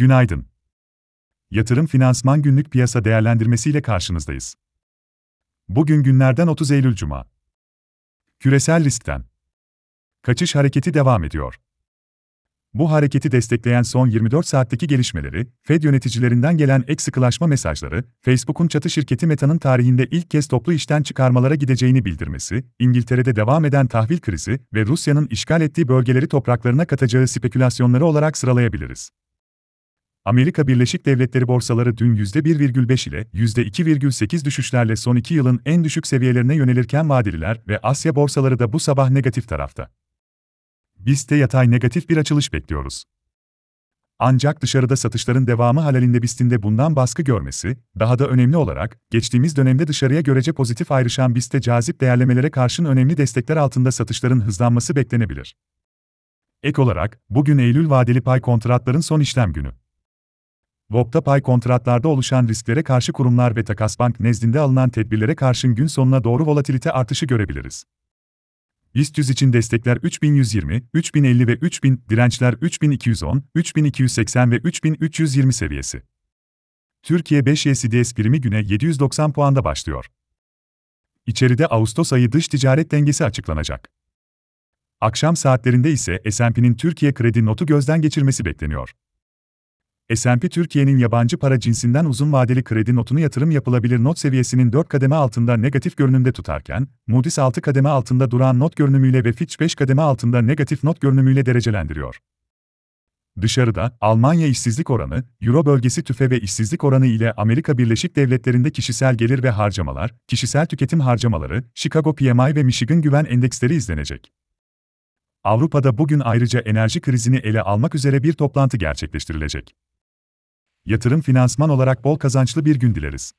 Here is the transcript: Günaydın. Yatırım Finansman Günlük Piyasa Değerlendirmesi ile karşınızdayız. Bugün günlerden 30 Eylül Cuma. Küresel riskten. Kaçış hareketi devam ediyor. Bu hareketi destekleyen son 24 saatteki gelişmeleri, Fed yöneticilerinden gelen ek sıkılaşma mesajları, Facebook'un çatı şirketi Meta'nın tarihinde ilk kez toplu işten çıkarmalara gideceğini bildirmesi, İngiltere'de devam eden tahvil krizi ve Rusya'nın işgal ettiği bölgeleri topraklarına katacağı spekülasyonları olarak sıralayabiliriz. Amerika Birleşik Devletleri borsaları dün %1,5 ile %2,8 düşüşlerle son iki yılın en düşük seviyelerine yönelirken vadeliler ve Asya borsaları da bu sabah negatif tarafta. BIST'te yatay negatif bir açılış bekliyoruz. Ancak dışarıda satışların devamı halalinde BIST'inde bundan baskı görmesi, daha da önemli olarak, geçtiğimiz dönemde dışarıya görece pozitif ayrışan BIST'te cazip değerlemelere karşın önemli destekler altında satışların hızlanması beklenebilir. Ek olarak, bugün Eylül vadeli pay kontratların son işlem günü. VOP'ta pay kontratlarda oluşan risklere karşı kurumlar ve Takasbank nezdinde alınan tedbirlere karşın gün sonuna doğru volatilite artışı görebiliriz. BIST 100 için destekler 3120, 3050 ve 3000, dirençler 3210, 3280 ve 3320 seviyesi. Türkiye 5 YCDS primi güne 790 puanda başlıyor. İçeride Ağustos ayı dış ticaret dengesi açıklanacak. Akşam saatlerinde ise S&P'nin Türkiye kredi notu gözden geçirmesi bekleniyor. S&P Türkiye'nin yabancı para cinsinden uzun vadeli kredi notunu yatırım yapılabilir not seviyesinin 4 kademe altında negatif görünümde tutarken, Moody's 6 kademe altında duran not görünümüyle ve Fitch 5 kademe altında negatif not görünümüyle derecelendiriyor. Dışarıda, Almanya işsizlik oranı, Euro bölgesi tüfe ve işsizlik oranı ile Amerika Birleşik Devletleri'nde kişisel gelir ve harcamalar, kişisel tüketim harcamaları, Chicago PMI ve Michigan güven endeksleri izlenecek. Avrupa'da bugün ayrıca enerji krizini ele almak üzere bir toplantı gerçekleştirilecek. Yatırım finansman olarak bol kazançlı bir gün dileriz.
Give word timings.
Günaydın. 0.00 0.46
Yatırım 1.50 1.86
Finansman 1.86 2.42
Günlük 2.42 2.70
Piyasa 2.70 3.04
Değerlendirmesi 3.04 3.70
ile 3.70 3.82
karşınızdayız. 3.82 4.54
Bugün 5.68 6.02
günlerden 6.02 6.46
30 6.46 6.70
Eylül 6.70 6.94
Cuma. 6.94 7.26
Küresel 8.38 8.84
riskten. 8.84 9.24
Kaçış 10.22 10.54
hareketi 10.54 10.94
devam 10.94 11.24
ediyor. 11.24 11.60
Bu 12.74 12.90
hareketi 12.90 13.32
destekleyen 13.32 13.82
son 13.82 14.06
24 14.06 14.46
saatteki 14.46 14.86
gelişmeleri, 14.86 15.46
Fed 15.62 15.82
yöneticilerinden 15.82 16.56
gelen 16.56 16.84
ek 16.88 17.02
sıkılaşma 17.02 17.46
mesajları, 17.46 18.04
Facebook'un 18.20 18.68
çatı 18.68 18.90
şirketi 18.90 19.26
Meta'nın 19.26 19.58
tarihinde 19.58 20.06
ilk 20.06 20.30
kez 20.30 20.48
toplu 20.48 20.72
işten 20.72 21.02
çıkarmalara 21.02 21.54
gideceğini 21.54 22.04
bildirmesi, 22.04 22.64
İngiltere'de 22.78 23.36
devam 23.36 23.64
eden 23.64 23.86
tahvil 23.86 24.18
krizi 24.20 24.60
ve 24.74 24.86
Rusya'nın 24.86 25.26
işgal 25.26 25.60
ettiği 25.60 25.88
bölgeleri 25.88 26.28
topraklarına 26.28 26.86
katacağı 26.86 27.26
spekülasyonları 27.26 28.06
olarak 28.06 28.36
sıralayabiliriz. 28.36 29.10
Amerika 30.24 30.66
Birleşik 30.66 31.06
Devletleri 31.06 31.48
borsaları 31.48 31.96
dün 31.96 32.16
%1,5 32.16 33.08
ile 33.08 33.22
%2,8 33.22 34.44
düşüşlerle 34.44 34.96
son 34.96 35.16
iki 35.16 35.34
yılın 35.34 35.60
en 35.64 35.84
düşük 35.84 36.06
seviyelerine 36.06 36.54
yönelirken 36.54 37.10
vadeliler 37.10 37.62
ve 37.68 37.78
Asya 37.78 38.14
borsaları 38.14 38.58
da 38.58 38.72
bu 38.72 38.80
sabah 38.80 39.10
negatif 39.10 39.48
tarafta. 39.48 39.90
BIST'te 40.98 41.36
yatay 41.36 41.70
negatif 41.70 42.08
bir 42.08 42.16
açılış 42.16 42.52
bekliyoruz. 42.52 43.04
Ancak 44.18 44.62
dışarıda 44.62 44.96
satışların 44.96 45.46
devamı 45.46 45.80
halalinde 45.80 46.22
BIST'inde 46.22 46.62
bundan 46.62 46.96
baskı 46.96 47.22
görmesi, 47.22 47.76
daha 47.98 48.18
da 48.18 48.26
önemli 48.28 48.56
olarak, 48.56 48.98
geçtiğimiz 49.10 49.56
dönemde 49.56 49.86
dışarıya 49.86 50.20
görece 50.20 50.52
pozitif 50.52 50.92
ayrışan 50.92 51.34
BIST'te 51.34 51.60
cazip 51.60 52.00
değerlemelere 52.00 52.50
karşın 52.50 52.84
önemli 52.84 53.16
destekler 53.16 53.56
altında 53.56 53.92
satışların 53.92 54.40
hızlanması 54.40 54.96
beklenebilir. 54.96 55.56
Ek 56.62 56.82
olarak, 56.82 57.20
bugün 57.30 57.58
Eylül 57.58 57.90
vadeli 57.90 58.20
pay 58.20 58.40
kontratların 58.40 59.00
son 59.00 59.20
işlem 59.20 59.52
günü. 59.52 59.72
VOP'ta 60.90 61.20
pay 61.20 61.42
kontratlarda 61.42 62.08
oluşan 62.08 62.48
risklere 62.48 62.82
karşı 62.82 63.12
kurumlar 63.12 63.56
ve 63.56 63.64
Takasbank 63.64 64.20
nezdinde 64.20 64.60
alınan 64.60 64.90
tedbirlere 64.90 65.34
karşın 65.34 65.74
gün 65.74 65.86
sonuna 65.86 66.24
doğru 66.24 66.46
volatilite 66.46 66.92
artışı 66.92 67.26
görebiliriz. 67.26 67.84
BIST 68.94 69.18
100 69.18 69.30
için 69.30 69.52
destekler 69.52 69.96
3120, 69.96 70.82
3050 70.94 71.46
ve 71.46 71.52
3000, 71.54 72.04
dirençler 72.08 72.52
3210, 72.52 73.44
3280 73.54 74.50
ve 74.50 74.56
3320 74.56 75.52
seviyesi. 75.52 76.02
Türkiye 77.02 77.46
5 77.46 77.66
YCDS 77.66 78.14
primi 78.14 78.40
güne 78.40 78.58
790 78.58 79.32
puanda 79.32 79.64
başlıyor. 79.64 80.06
İçeride 81.26 81.66
Ağustos 81.66 82.12
ayı 82.12 82.32
dış 82.32 82.48
ticaret 82.48 82.90
dengesi 82.90 83.24
açıklanacak. 83.24 83.90
Akşam 85.00 85.36
saatlerinde 85.36 85.90
ise 85.90 86.22
S&P'nin 86.30 86.74
Türkiye 86.74 87.14
kredi 87.14 87.44
notu 87.44 87.66
gözden 87.66 88.02
geçirmesi 88.02 88.44
bekleniyor. 88.44 88.94
S&P 90.16 90.48
Türkiye'nin 90.48 90.98
yabancı 90.98 91.38
para 91.38 91.60
cinsinden 91.60 92.04
uzun 92.04 92.32
vadeli 92.32 92.64
kredi 92.64 92.94
notunu 92.94 93.20
yatırım 93.20 93.50
yapılabilir 93.50 94.04
not 94.04 94.18
seviyesinin 94.18 94.72
4 94.72 94.88
kademe 94.88 95.16
altında 95.16 95.56
negatif 95.56 95.96
görünümde 95.96 96.32
tutarken, 96.32 96.88
Moody's 97.06 97.38
6 97.38 97.60
kademe 97.60 97.88
altında 97.88 98.30
duran 98.30 98.58
not 98.58 98.76
görünümüyle 98.76 99.24
ve 99.24 99.32
Fitch 99.32 99.60
5 99.60 99.74
kademe 99.74 100.02
altında 100.02 100.42
negatif 100.42 100.84
not 100.84 101.00
görünümüyle 101.00 101.46
derecelendiriyor. 101.46 102.18
Dışarıda, 103.40 103.96
Almanya 104.00 104.46
işsizlik 104.46 104.90
oranı, 104.90 105.24
Euro 105.40 105.66
bölgesi 105.66 106.04
tüfe 106.04 106.30
ve 106.30 106.40
işsizlik 106.40 106.84
oranı 106.84 107.06
ile 107.06 107.32
Amerika 107.32 107.78
Birleşik 107.78 108.16
Devletleri'nde 108.16 108.70
kişisel 108.70 109.14
gelir 109.14 109.42
ve 109.42 109.50
harcamalar, 109.50 110.14
kişisel 110.28 110.66
tüketim 110.66 111.00
harcamaları, 111.00 111.64
Chicago 111.74 112.14
PMI 112.14 112.56
ve 112.56 112.62
Michigan 112.62 113.02
güven 113.02 113.24
endeksleri 113.24 113.74
izlenecek. 113.74 114.32
Avrupa'da 115.44 115.98
bugün 115.98 116.20
ayrıca 116.20 116.60
enerji 116.60 117.00
krizini 117.00 117.36
ele 117.36 117.62
almak 117.62 117.94
üzere 117.94 118.22
bir 118.22 118.32
toplantı 118.32 118.76
gerçekleştirilecek. 118.76 119.74
Yatırım 120.90 121.20
finansman 121.20 121.70
olarak 121.70 122.04
bol 122.04 122.18
kazançlı 122.18 122.64
bir 122.64 122.76
gün 122.76 122.94
dileriz. 122.94 123.32